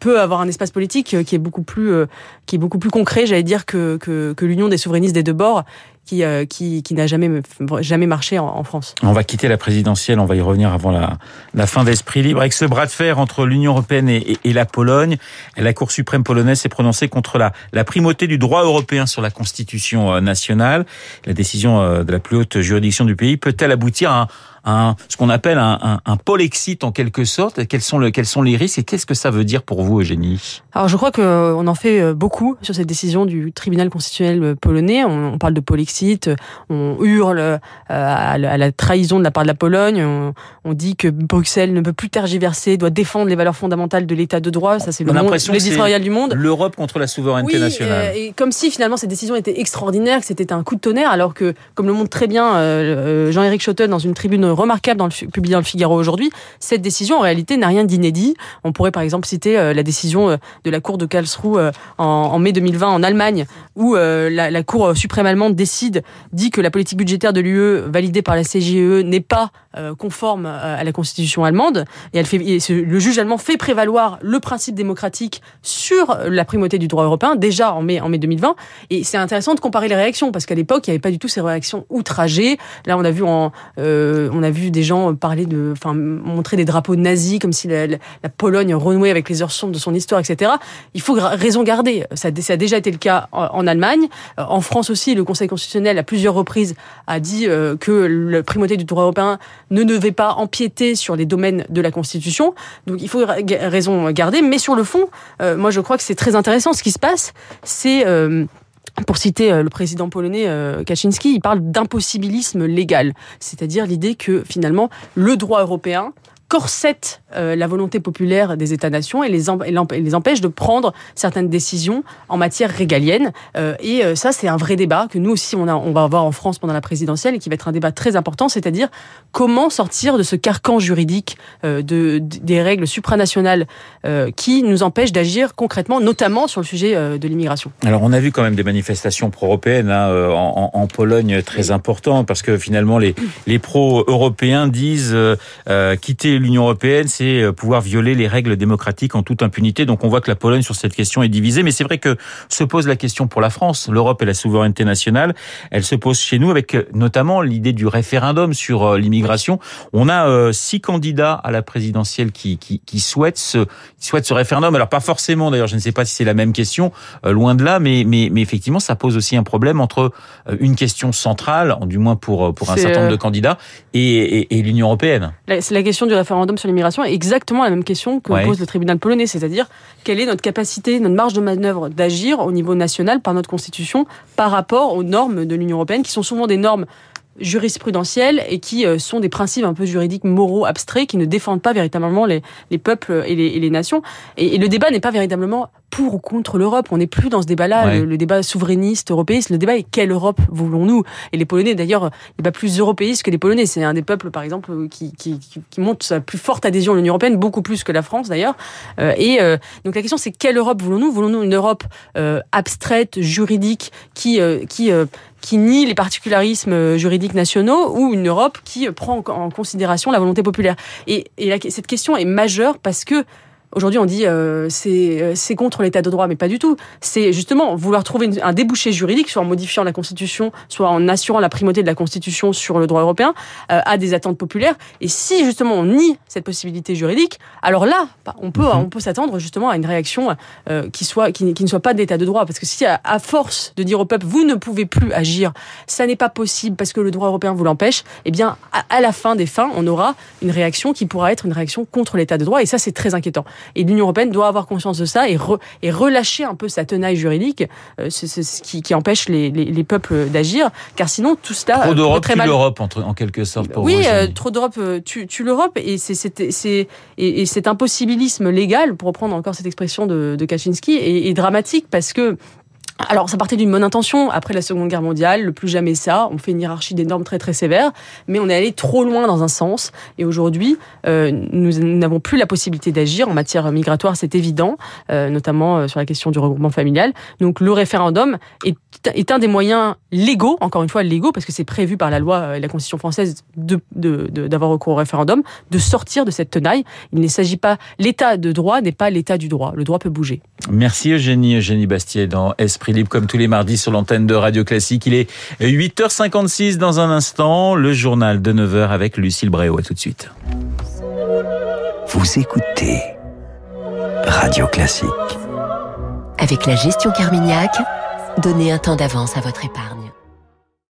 peut 0.00 0.20
avoir 0.20 0.40
un 0.40 0.48
espace 0.48 0.70
politique 0.70 1.14
euh, 1.14 1.22
qui 1.22 1.34
est 1.34 1.38
beaucoup 1.38 1.62
plus 1.62 1.92
euh, 1.92 2.06
qui 2.46 2.56
est 2.56 2.58
beaucoup 2.58 2.78
plus 2.78 2.90
concret, 2.90 3.26
j'allais 3.26 3.42
dire 3.42 3.66
que 3.66 3.96
que, 3.96 4.32
que 4.32 4.44
l'union 4.44 4.68
des 4.68 4.78
souverainistes 4.78 5.14
des 5.14 5.22
deux 5.22 5.32
bords, 5.32 5.64
qui 6.08 6.24
euh, 6.24 6.46
qui, 6.46 6.82
qui 6.82 6.94
n'a 6.94 7.06
jamais 7.06 7.30
jamais 7.80 8.06
marché 8.06 8.38
en, 8.38 8.46
en 8.46 8.64
France. 8.64 8.94
On 9.02 9.12
va 9.12 9.24
quitter 9.24 9.46
la 9.48 9.58
présidentielle, 9.58 10.18
on 10.20 10.24
va 10.24 10.36
y 10.36 10.40
revenir 10.40 10.72
avant 10.72 10.90
la, 10.90 11.18
la 11.54 11.66
fin 11.66 11.84
d'Esprit 11.84 12.22
Libre. 12.22 12.40
Avec 12.40 12.54
ce 12.54 12.64
bras 12.64 12.86
de 12.86 12.90
fer 12.90 13.18
entre 13.18 13.44
l'Union 13.44 13.72
européenne 13.72 14.08
et, 14.08 14.16
et- 14.16 14.38
et 14.44 14.52
la 14.54 14.64
Pologne, 14.64 15.18
la 15.56 15.72
Cour 15.74 15.90
suprême 15.90 16.24
polonaise 16.24 16.60
s'est 16.60 16.70
prononcée 16.70 17.08
contre 17.08 17.36
la, 17.38 17.52
la 17.72 17.84
primauté 17.84 18.26
du 18.26 18.38
droit 18.38 18.62
européen 18.64 19.04
sur 19.04 19.20
la 19.20 19.30
constitution 19.30 20.12
euh, 20.14 20.20
nationale. 20.20 20.86
La 21.26 21.34
décision 21.34 21.80
euh, 21.80 22.04
de 22.04 22.12
la 22.12 22.20
plus 22.20 22.36
haute 22.38 22.60
juridiction 22.60 23.04
du 23.04 23.16
pays 23.16 23.36
peut-elle 23.36 23.72
aboutir 23.72 24.10
à 24.10 24.22
un, 24.22 24.28
un- 24.64 24.96
ce 25.08 25.16
qu'on 25.16 25.28
appelle 25.28 25.58
un, 25.58 25.78
un, 25.82 26.00
un 26.06 26.16
polexit 26.16 26.84
en 26.84 26.92
quelque 26.92 27.24
sorte? 27.24 27.66
Quels 27.66 27.82
sont, 27.82 27.98
le, 27.98 28.10
quels 28.10 28.26
sont 28.26 28.42
les 28.42 28.56
risques 28.56 28.78
et 28.78 28.84
qu'est-ce 28.84 29.06
que 29.06 29.14
ça 29.14 29.30
veut 29.30 29.44
dire 29.44 29.62
pour 29.62 29.82
vous, 29.82 30.00
Eugénie? 30.00 30.62
Alors 30.72 30.88
je 30.88 30.96
crois 30.96 31.10
qu'on 31.10 31.66
en 31.66 31.74
fait 31.74 32.14
beaucoup 32.14 32.56
sur 32.62 32.74
cette 32.74 32.86
décision 32.86 33.26
du 33.26 33.52
tribunal 33.52 33.90
constitutionnel 33.90 34.56
polonais. 34.56 35.04
On, 35.04 35.34
on 35.34 35.38
parle 35.38 35.54
de 35.54 35.60
polexit, 35.60 35.97
on 36.70 36.96
hurle 37.02 37.38
euh, 37.38 37.58
à 37.88 38.38
la, 38.38 38.72
trahison 38.72 39.18
de 39.18 39.24
la 39.24 39.30
part 39.30 39.44
de 39.44 39.48
la 39.48 39.54
Pologne. 39.54 40.02
On, 40.04 40.34
on 40.64 40.72
dit 40.74 40.96
que 40.96 41.08
Bruxelles 41.08 41.72
ne 41.72 41.80
peut 41.80 41.92
plus 41.92 42.10
tergiverser, 42.10 42.76
doit 42.76 42.90
défendre 42.90 43.28
les 43.28 43.36
valeurs 43.36 43.56
fondamentales 43.56 44.06
de 44.06 44.14
l'État 44.14 44.40
de 44.40 44.50
droit. 44.50 44.78
Ça 44.78 44.92
c'est 44.92 45.04
le 45.04 45.12
monde 45.12 45.34
l'éditorial 45.52 46.02
du 46.02 46.10
monde. 46.10 46.34
L'Europe 46.34 46.76
contre 46.76 46.98
la 46.98 47.06
souveraineté 47.06 47.54
Oui, 47.54 47.60
nationale. 47.60 48.12
euh, 48.12 48.12
et 48.14 48.32
comme 48.36 48.52
si 48.52 48.70
finalement 48.70 48.96
cette 48.96 49.10
décision 49.10 49.34
était 49.36 49.60
extraordinaire, 49.60 50.20
que 50.20 50.26
c'était 50.26 50.52
un 50.52 50.62
coup 50.62 50.74
de 50.74 50.80
tonnerre, 50.80 51.10
alors 51.10 51.34
que, 51.34 51.54
comme 51.74 51.86
le 51.86 51.92
montre 51.92 52.10
très 52.10 52.26
bien 52.26 52.56
euh, 52.56 53.32
Jean-Éric 53.32 53.62
Schotten 53.62 53.90
dans 53.90 53.98
une 53.98 54.14
tribune 54.14 54.44
remarquable 54.46 54.98
dans 54.98 55.06
le, 55.06 55.26
publiée 55.28 55.52
dans 55.52 55.58
le 55.60 55.64
Figaro 55.64 55.94
aujourd'hui, 55.98 56.30
cette 56.60 56.82
décision 56.82 57.18
en 57.18 57.20
réalité 57.22 57.56
n'a 57.56 57.68
rien 57.68 57.84
d'inédit. 57.84 58.34
On 58.64 58.72
pourrait 58.72 58.90
par 58.90 59.02
exemple 59.02 59.26
citer 59.26 59.58
euh, 59.58 59.72
la 59.74 59.82
décision 59.82 60.30
euh, 60.30 60.36
de 60.64 60.70
la 60.70 60.80
Cour 60.80 60.98
de 60.98 61.06
Karlsruhe 61.06 61.70
en, 61.98 62.04
en 62.04 62.38
mai 62.38 62.52
2020 62.52 62.88
en 62.88 63.02
Allemagne, 63.02 63.46
où 63.76 63.94
la, 63.94 64.50
la 64.50 64.62
Cour 64.62 64.96
suprême 64.96 65.26
allemande 65.26 65.54
décide, 65.54 65.87
dit 66.32 66.50
que 66.50 66.60
la 66.60 66.70
politique 66.70 66.98
budgétaire 66.98 67.32
de 67.32 67.40
l'UE 67.40 67.80
validée 67.90 68.22
par 68.22 68.36
la 68.36 68.44
CGE 68.44 69.02
n'est 69.04 69.20
pas 69.20 69.50
euh, 69.76 69.94
conforme 69.94 70.46
euh, 70.46 70.80
à 70.80 70.82
la 70.82 70.92
constitution 70.92 71.44
allemande, 71.44 71.84
et, 72.14 72.22
le 72.22 72.98
juge 72.98 73.18
allemand 73.18 73.38
fait 73.38 73.56
prévaloir 73.56 74.18
le 74.22 74.40
principe 74.40 74.74
démocratique 74.74 75.42
sur 75.62 76.18
la 76.26 76.44
primauté 76.44 76.78
du 76.78 76.88
droit 76.88 77.04
européen 77.04 77.36
déjà 77.36 77.72
en 77.72 77.82
mai, 77.82 78.00
en 78.00 78.08
mai 78.08 78.18
2020. 78.18 78.56
Et 78.90 79.04
c'est 79.04 79.18
intéressant 79.18 79.54
de 79.54 79.60
comparer 79.60 79.88
les 79.88 79.94
réactions 79.94 80.32
parce 80.32 80.46
qu'à 80.46 80.54
l'époque 80.54 80.86
il 80.86 80.90
n'y 80.90 80.94
avait 80.94 81.00
pas 81.00 81.10
du 81.10 81.18
tout 81.18 81.28
ces 81.28 81.40
réactions 81.40 81.86
outragées. 81.90 82.58
Là 82.86 82.96
on 82.96 83.04
a 83.04 83.10
vu 83.10 83.22
euh, 83.78 84.30
on 84.32 84.42
a 84.42 84.50
vu 84.50 84.70
des 84.70 84.82
gens 84.82 85.14
parler 85.14 85.46
de, 85.46 85.72
enfin 85.72 85.94
montrer 85.94 86.56
des 86.56 86.64
drapeaux 86.64 86.96
nazis 86.96 87.38
comme 87.38 87.52
si 87.52 87.68
la, 87.68 87.86
Pologne 88.36 88.74
renouait 88.74 89.10
avec 89.10 89.28
les 89.28 89.42
heures 89.42 89.52
sombres 89.52 89.74
de 89.74 89.78
son 89.78 89.94
histoire, 89.94 90.20
etc. 90.20 90.52
Il 90.94 91.02
faut 91.02 91.14
raison 91.14 91.62
garder. 91.62 92.04
Ça, 92.14 92.28
a- 92.28 92.56
déjà 92.56 92.76
été 92.76 92.90
le 92.90 92.98
cas 92.98 93.28
en, 93.32 93.44
en 93.46 93.66
Allemagne, 93.66 94.08
en 94.36 94.60
France 94.60 94.90
aussi. 94.90 95.14
Le 95.14 95.24
Conseil 95.24 95.48
constitutionnel 95.48 95.67
à 95.76 96.02
plusieurs 96.02 96.34
reprises 96.34 96.74
a 97.06 97.20
dit 97.20 97.46
euh, 97.46 97.76
que 97.76 97.92
la 97.92 98.42
primauté 98.42 98.76
du 98.76 98.84
droit 98.84 99.02
européen 99.02 99.38
ne 99.70 99.82
devait 99.82 100.12
pas 100.12 100.32
empiéter 100.32 100.94
sur 100.94 101.16
les 101.16 101.26
domaines 101.26 101.64
de 101.68 101.80
la 101.80 101.90
Constitution. 101.90 102.54
Donc 102.86 103.02
il 103.02 103.08
faut 103.08 103.24
raison 103.26 104.10
garder. 104.10 104.42
Mais 104.42 104.58
sur 104.58 104.74
le 104.74 104.84
fond, 104.84 105.08
euh, 105.42 105.56
moi 105.56 105.70
je 105.70 105.80
crois 105.80 105.96
que 105.96 106.02
c'est 106.02 106.14
très 106.14 106.34
intéressant 106.34 106.72
ce 106.72 106.82
qui 106.82 106.90
se 106.90 106.98
passe. 106.98 107.32
C'est 107.62 108.06
euh, 108.06 108.44
pour 109.06 109.16
citer 109.16 109.62
le 109.62 109.70
président 109.70 110.08
polonais 110.08 110.48
Kaczynski, 110.84 111.34
il 111.34 111.40
parle 111.40 111.60
d'impossibilisme 111.60 112.64
légal, 112.66 113.12
c'est-à-dire 113.38 113.86
l'idée 113.86 114.16
que 114.16 114.42
finalement 114.44 114.90
le 115.14 115.36
droit 115.36 115.60
européen 115.60 116.12
corsette 116.48 117.20
euh, 117.36 117.54
la 117.54 117.66
volonté 117.66 118.00
populaire 118.00 118.56
des 118.56 118.72
États-nations 118.72 119.22
et 119.22 119.28
les, 119.28 119.50
et 119.50 120.00
les 120.00 120.14
empêche 120.14 120.40
de 120.40 120.48
prendre 120.48 120.94
certaines 121.14 121.50
décisions 121.50 122.04
en 122.30 122.38
matière 122.38 122.70
régalienne. 122.70 123.32
Euh, 123.58 123.74
et 123.80 124.02
euh, 124.02 124.14
ça, 124.14 124.32
c'est 124.32 124.48
un 124.48 124.56
vrai 124.56 124.74
débat 124.74 125.08
que 125.10 125.18
nous 125.18 125.30
aussi, 125.30 125.56
on, 125.56 125.68
a, 125.68 125.74
on 125.74 125.92
va 125.92 126.04
avoir 126.04 126.24
en 126.24 126.32
France 126.32 126.58
pendant 126.58 126.72
la 126.72 126.80
présidentielle 126.80 127.34
et 127.34 127.38
qui 127.38 127.50
va 127.50 127.54
être 127.54 127.68
un 127.68 127.72
débat 127.72 127.92
très 127.92 128.16
important, 128.16 128.48
c'est-à-dire 128.48 128.88
comment 129.30 129.68
sortir 129.68 130.16
de 130.16 130.22
ce 130.22 130.36
carcan 130.36 130.78
juridique 130.78 131.36
de, 131.62 132.18
des 132.18 132.62
règles 132.62 132.86
supranationales 132.86 133.66
qui 134.36 134.62
nous 134.62 134.82
empêchent 134.82 135.12
d'agir 135.12 135.54
concrètement, 135.54 136.00
notamment 136.00 136.46
sur 136.46 136.60
le 136.62 136.66
sujet 136.66 137.18
de 137.18 137.28
l'immigration. 137.28 137.70
Alors 137.84 138.02
on 138.02 138.12
a 138.12 138.20
vu 138.20 138.32
quand 138.32 138.42
même 138.42 138.54
des 138.54 138.62
manifestations 138.62 139.30
pro-européennes 139.30 139.90
hein, 139.90 140.10
en, 140.32 140.86
Pologne 140.86 141.42
très 141.42 141.70
importantes 141.70 142.26
parce 142.26 142.42
que 142.42 142.56
finalement 142.56 142.98
les, 142.98 143.14
les 143.46 143.58
pro-européens 143.58 144.66
disent 144.66 145.16
quitter 146.00 146.37
violer 146.38 146.48
l'Union 146.48 146.62
européenne, 146.62 147.08
c'est 147.08 147.42
euh, 147.42 147.52
pouvoir 147.52 147.80
violer 147.80 148.14
les 148.14 148.28
règles 148.28 148.56
démocratiques 148.56 149.14
en 149.14 149.22
toute 149.22 149.42
impunité. 149.42 149.86
Donc 149.86 150.04
on 150.04 150.08
voit 150.08 150.20
que 150.20 150.30
la 150.30 150.36
Pologne 150.36 150.62
sur 150.62 150.74
cette 150.74 150.94
question 150.94 151.22
est 151.22 151.28
divisée, 151.28 151.62
mais 151.62 151.70
c'est 151.70 151.84
vrai 151.84 151.98
que 151.98 152.16
se 152.48 152.64
pose 152.64 152.86
la 152.86 152.96
question 152.96 153.26
pour 153.26 153.40
la 153.40 153.50
France. 153.50 153.88
L'Europe 153.90 154.22
et 154.22 154.24
la 154.24 154.34
souveraineté 154.34 154.84
nationale, 154.84 155.34
elle 155.70 155.84
se 155.84 155.94
pose 155.94 156.18
chez 156.18 156.38
nous 156.38 156.50
avec 156.50 156.76
notamment 156.94 157.42
l'idée 157.42 157.72
du 157.72 157.86
référendum 157.86 158.54
sur 158.54 158.96
l'immigration. 158.96 159.58
On 159.92 160.08
a 160.08 160.52
six 160.52 160.80
candidats 160.80 161.34
à 161.34 161.50
la 161.50 161.62
présidentielle 161.62 162.32
qui, 162.32 162.58
qui, 162.58 162.80
qui 162.80 163.00
souhaitent 163.00 163.38
ce 163.38 163.66
souhaitent 163.98 164.26
ce 164.26 164.34
référendum. 164.34 164.74
Alors 164.74 164.88
pas 164.88 165.00
forcément, 165.00 165.50
d'ailleurs, 165.50 165.66
je 165.66 165.74
ne 165.74 165.80
sais 165.80 165.92
pas 165.92 166.04
si 166.04 166.14
c'est 166.14 166.24
la 166.24 166.34
même 166.34 166.52
question, 166.52 166.92
loin 167.24 167.54
de 167.54 167.64
là, 167.64 167.78
mais, 167.80 168.04
mais 168.06 168.28
mais 168.30 168.42
effectivement, 168.42 168.80
ça 168.80 168.94
pose 168.94 169.16
aussi 169.16 169.36
un 169.36 169.42
problème 169.42 169.80
entre 169.80 170.12
une 170.60 170.76
question 170.76 171.12
centrale, 171.12 171.76
du 171.86 171.98
moins 171.98 172.16
pour 172.16 172.54
pour 172.54 172.70
un 172.70 172.76
certain 172.76 173.00
nombre 173.00 173.12
de 173.12 173.16
candidats, 173.16 173.58
et, 173.94 174.00
et, 174.00 174.58
et 174.58 174.62
l'Union 174.62 174.86
européenne. 174.86 175.32
C'est 175.48 175.74
la 175.74 175.82
question 175.82 176.06
du 176.06 176.14
référendum 176.14 176.27
sur 176.28 176.68
l'immigration 176.68 177.04
est 177.04 177.12
exactement 177.12 177.64
la 177.64 177.70
même 177.70 177.84
question 177.84 178.20
que 178.20 178.32
pose 178.44 178.60
le 178.60 178.66
tribunal 178.66 178.98
polonais, 178.98 179.26
c'est-à-dire 179.26 179.68
quelle 180.04 180.20
est 180.20 180.26
notre 180.26 180.42
capacité, 180.42 181.00
notre 181.00 181.14
marge 181.14 181.32
de 181.32 181.40
manœuvre 181.40 181.88
d'agir 181.88 182.40
au 182.40 182.52
niveau 182.52 182.74
national 182.74 183.20
par 183.20 183.34
notre 183.34 183.48
constitution 183.48 184.06
par 184.36 184.50
rapport 184.50 184.94
aux 184.94 185.02
normes 185.02 185.44
de 185.44 185.56
l'Union 185.56 185.76
européenne, 185.76 186.02
qui 186.02 186.12
sont 186.12 186.22
souvent 186.22 186.46
des 186.46 186.56
normes 186.56 186.86
jurisprudentielles 187.40 188.42
et 188.48 188.58
qui 188.58 188.86
euh, 188.86 188.98
sont 188.98 189.20
des 189.20 189.28
principes 189.28 189.64
un 189.64 189.74
peu 189.74 189.84
juridiques 189.84 190.24
moraux 190.24 190.64
abstraits 190.64 191.08
qui 191.08 191.16
ne 191.16 191.24
défendent 191.24 191.62
pas 191.62 191.72
véritablement 191.72 192.26
les, 192.26 192.42
les 192.70 192.78
peuples 192.78 193.24
et 193.26 193.34
les, 193.34 193.46
et 193.46 193.60
les 193.60 193.70
nations. 193.70 194.02
Et, 194.36 194.54
et, 194.54 194.58
le 194.58 194.68
débat 194.68 194.90
n'est 194.90 195.00
pas 195.00 195.10
véritablement 195.10 195.70
pour 195.90 196.14
ou 196.14 196.18
contre 196.18 196.58
l'Europe. 196.58 196.88
On 196.90 196.98
n'est 196.98 197.06
plus 197.06 197.28
dans 197.28 197.42
ce 197.42 197.46
débat-là, 197.46 197.96
le, 197.96 198.16
débat 198.16 198.42
souverainiste, 198.42 199.10
européiste. 199.10 199.50
Le 199.50 199.58
débat 199.58 199.76
est 199.76 199.86
quelle 199.88 200.10
Europe 200.10 200.40
voulons-nous? 200.50 201.02
Et 201.32 201.36
les 201.36 201.44
Polonais, 201.44 201.74
d'ailleurs, 201.74 202.10
il 202.38 202.42
pas 202.42 202.52
plus 202.52 202.78
européistes 202.78 203.22
que 203.22 203.30
les 203.30 203.38
Polonais. 203.38 203.66
C'est 203.66 203.82
un 203.82 203.94
des 203.94 204.02
peuples, 204.02 204.30
par 204.30 204.42
exemple, 204.42 204.88
qui, 204.90 205.12
qui, 205.12 205.38
qui 205.38 205.80
monte 205.80 206.02
sa 206.02 206.20
plus 206.20 206.38
forte 206.38 206.66
adhésion 206.66 206.92
à 206.92 206.96
l'Union 206.96 207.12
européenne, 207.12 207.36
beaucoup 207.36 207.62
plus 207.62 207.84
que 207.84 207.92
la 207.92 208.02
France, 208.02 208.28
d'ailleurs. 208.28 208.56
Euh, 209.00 209.14
et 209.16 209.40
euh, 209.40 209.56
donc 209.84 209.94
la 209.94 210.02
question, 210.02 210.18
c'est 210.18 210.32
quelle 210.32 210.56
Europe 210.56 210.82
voulons-nous? 210.82 211.10
Voulons-nous 211.10 211.42
une 211.42 211.54
Europe 211.54 211.84
abstraite, 212.52 213.20
juridique, 213.20 213.92
qui, 214.14 214.40
qui 214.68 214.90
qui 215.40 215.56
nie 215.56 215.86
les 215.86 215.94
particularismes 215.94 216.96
juridiques 216.96 217.34
nationaux 217.34 217.96
ou 217.96 218.12
une 218.12 218.28
Europe 218.28 218.58
qui 218.64 218.90
prend 218.90 219.22
en 219.26 219.50
considération 219.50 220.10
la 220.10 220.18
volonté 220.18 220.42
populaire. 220.42 220.76
Et, 221.06 221.26
et 221.38 221.70
cette 221.70 221.86
question 221.86 222.16
est 222.16 222.24
majeure 222.24 222.78
parce 222.78 223.04
que 223.04 223.24
Aujourd'hui, 223.74 223.98
on 223.98 224.06
dit 224.06 224.24
euh, 224.24 224.68
euh, 224.86 225.32
c'est 225.34 225.54
contre 225.54 225.82
l'état 225.82 226.00
de 226.00 226.08
droit, 226.08 226.26
mais 226.26 226.36
pas 226.36 226.48
du 226.48 226.58
tout. 226.58 226.76
C'est 227.02 227.34
justement 227.34 227.76
vouloir 227.76 228.02
trouver 228.02 228.30
un 228.42 228.54
débouché 228.54 228.92
juridique, 228.92 229.28
soit 229.28 229.42
en 229.42 229.44
modifiant 229.44 229.84
la 229.84 229.92
Constitution, 229.92 230.52
soit 230.68 230.88
en 230.88 231.06
assurant 231.06 231.38
la 231.38 231.50
primauté 231.50 231.82
de 231.82 231.86
la 231.86 231.94
Constitution 231.94 232.54
sur 232.54 232.78
le 232.78 232.86
droit 232.86 233.02
européen, 233.02 233.34
euh, 233.70 233.80
à 233.84 233.98
des 233.98 234.14
attentes 234.14 234.38
populaires. 234.38 234.74
Et 235.02 235.08
si 235.08 235.44
justement 235.44 235.74
on 235.74 235.84
nie 235.84 236.16
cette 236.28 236.44
possibilité 236.44 236.94
juridique, 236.94 237.38
alors 237.60 237.84
là, 237.84 238.08
bah, 238.24 238.34
on 238.40 238.50
peut, 238.52 238.62
mhm. 238.62 238.78
on 238.78 238.88
peut 238.88 239.00
s'attendre 239.00 239.38
justement 239.38 239.68
à 239.68 239.76
une 239.76 239.86
réaction 239.86 240.34
euh, 240.70 240.88
qui 240.88 241.04
soit 241.04 241.30
qui, 241.30 241.52
qui, 241.52 241.62
ne 241.62 241.68
soit 241.68 241.80
pas 241.80 241.92
d'état 241.92 242.16
de 242.16 242.24
droit, 242.24 242.46
parce 242.46 242.58
que 242.58 242.66
si 242.66 242.86
à, 242.86 243.18
force 243.18 243.74
de 243.76 243.82
dire 243.82 244.00
au 244.00 244.06
peuple 244.06 244.24
vous 244.24 244.44
ne 244.44 244.54
pouvez 244.54 244.86
plus 244.86 245.12
agir, 245.12 245.52
ça 245.86 246.06
n'est 246.06 246.16
pas 246.16 246.30
possible 246.30 246.76
parce 246.76 246.94
que 246.94 247.00
le 247.00 247.10
droit 247.10 247.28
européen 247.28 247.52
vous 247.52 247.64
l'empêche, 247.64 248.04
eh 248.24 248.30
bien 248.30 248.56
à 248.88 249.00
la 249.02 249.12
fin 249.12 249.36
des 249.36 249.46
fins, 249.46 249.70
on 249.76 249.86
aura 249.86 250.14
une 250.40 250.50
réaction 250.50 250.94
qui 250.94 251.04
pourra 251.04 251.32
être 251.32 251.44
une 251.44 251.52
réaction 251.52 251.84
contre 251.84 252.16
l'état 252.16 252.38
de 252.38 252.44
droit, 252.46 252.62
et 252.62 252.66
ça 252.66 252.78
c'est 252.78 252.92
très 252.92 253.14
inquiétant. 253.14 253.44
Et 253.74 253.84
l'Union 253.84 254.04
européenne 254.04 254.30
doit 254.30 254.48
avoir 254.48 254.66
conscience 254.66 254.98
de 254.98 255.04
ça 255.04 255.28
et, 255.28 255.38
et 255.82 255.90
relâcher 255.90 256.44
un 256.44 256.54
peu 256.54 256.68
sa 256.68 256.84
tenaille 256.84 257.16
juridique, 257.16 257.64
euh, 258.00 258.08
c'est 258.10 258.26
ce 258.26 258.62
qui, 258.62 258.82
qui, 258.82 258.94
empêche 258.94 259.28
les, 259.28 259.50
les, 259.50 259.64
les 259.64 259.84
peuples 259.84 260.26
d'agir, 260.26 260.70
car 260.96 261.08
sinon 261.08 261.36
tout 261.40 261.54
cela 261.54 261.78
trop 261.78 261.94
d'Europe 261.94 262.26
tue 262.26 262.36
mal... 262.36 262.46
l'Europe 262.48 262.80
en, 262.80 263.14
quelque 263.14 263.44
sorte. 263.44 263.68
Pour 263.68 263.84
oui, 263.84 264.02
euh, 264.06 264.26
trop 264.32 264.50
d'Europe 264.50 264.74
euh, 264.78 265.00
tue, 265.00 265.26
tue 265.26 265.44
l'Europe 265.44 265.72
et 265.76 265.98
c'est 265.98 266.38
et, 266.38 266.88
et 267.16 267.46
cet 267.46 267.66
impossibilisme 267.66 268.50
légal, 268.50 268.96
pour 268.96 269.08
reprendre 269.08 269.34
encore 269.34 269.54
cette 269.54 269.66
expression 269.66 270.06
de, 270.06 270.36
de 270.38 270.44
Kaczynski, 270.44 270.96
est, 270.96 271.28
est 271.28 271.34
dramatique 271.34 271.86
parce 271.90 272.12
que 272.12 272.36
alors, 273.06 273.30
ça 273.30 273.36
partait 273.36 273.56
d'une 273.56 273.70
bonne 273.70 273.84
intention. 273.84 274.30
Après 274.30 274.54
la 274.54 274.62
Seconde 274.62 274.88
Guerre 274.88 275.02
mondiale, 275.02 275.44
le 275.44 275.52
plus 275.52 275.68
jamais 275.68 275.94
ça. 275.94 276.28
On 276.32 276.38
fait 276.38 276.50
une 276.50 276.60
hiérarchie 276.60 276.94
des 276.94 277.04
normes 277.04 277.22
très 277.22 277.38
très 277.38 277.52
sévère, 277.52 277.92
mais 278.26 278.40
on 278.40 278.48
est 278.48 278.54
allé 278.54 278.72
trop 278.72 279.04
loin 279.04 279.26
dans 279.28 279.42
un 279.44 279.48
sens. 279.48 279.92
Et 280.18 280.24
aujourd'hui, 280.24 280.76
euh, 281.06 281.30
nous 281.52 281.78
n'avons 281.78 282.18
plus 282.18 282.38
la 282.38 282.46
possibilité 282.46 282.90
d'agir 282.90 283.28
en 283.28 283.34
matière 283.34 283.70
migratoire, 283.70 284.16
c'est 284.16 284.34
évident, 284.34 284.76
euh, 285.10 285.30
notamment 285.30 285.78
euh, 285.78 285.88
sur 285.88 286.00
la 286.00 286.06
question 286.06 286.32
du 286.32 286.40
regroupement 286.40 286.70
familial. 286.70 287.12
Donc, 287.40 287.60
le 287.60 287.70
référendum 287.70 288.36
est, 288.64 288.76
est 289.14 289.30
un 289.30 289.38
des 289.38 289.48
moyens 289.48 289.94
légaux, 290.10 290.58
encore 290.60 290.82
une 290.82 290.88
fois 290.88 291.04
légaux, 291.04 291.30
parce 291.30 291.46
que 291.46 291.52
c'est 291.52 291.64
prévu 291.64 291.96
par 291.96 292.10
la 292.10 292.18
loi 292.18 292.56
et 292.56 292.60
la 292.60 292.68
Constitution 292.68 292.98
française 292.98 293.44
d'avoir 293.56 293.80
de, 293.94 294.48
de, 294.48 294.56
recours 294.56 294.94
au 294.94 294.96
référendum, 294.96 295.42
de 295.70 295.78
sortir 295.78 296.24
de 296.24 296.32
cette 296.32 296.50
tenaille. 296.50 296.82
Il 297.12 297.20
ne 297.20 297.28
s'agit 297.28 297.56
pas, 297.58 297.78
l'état 298.00 298.36
de 298.36 298.50
droit 298.50 298.80
n'est 298.80 298.92
pas 298.92 299.08
l'état 299.08 299.38
du 299.38 299.46
droit. 299.48 299.72
Le 299.76 299.84
droit 299.84 300.00
peut 300.00 300.10
bouger. 300.10 300.42
Merci 300.68 301.12
Eugénie, 301.12 301.56
Eugénie 301.56 301.86
Bastier 301.86 302.26
dans 302.26 302.54
Esprit 302.58 302.87
libre 302.92 303.08
comme 303.08 303.26
tous 303.26 303.38
les 303.38 303.48
mardis 303.48 303.78
sur 303.78 303.92
l'antenne 303.92 304.26
de 304.26 304.34
Radio 304.34 304.64
Classique. 304.64 305.06
Il 305.06 305.14
est 305.14 305.30
8h56 305.60 306.76
dans 306.76 307.00
un 307.00 307.10
instant, 307.10 307.74
le 307.74 307.92
journal 307.92 308.42
de 308.42 308.52
9h 308.52 308.88
avec 308.88 309.16
Lucille 309.16 309.50
Bréau. 309.50 309.78
À 309.78 309.82
tout 309.82 309.94
de 309.94 309.98
suite. 309.98 310.30
Vous 312.08 312.38
écoutez 312.38 313.00
Radio 314.24 314.66
Classique. 314.66 315.08
Avec 316.38 316.66
la 316.66 316.76
gestion 316.76 317.10
Carmignac, 317.10 317.76
donnez 318.42 318.72
un 318.72 318.78
temps 318.78 318.96
d'avance 318.96 319.36
à 319.36 319.40
votre 319.40 319.64
épargne. 319.64 320.12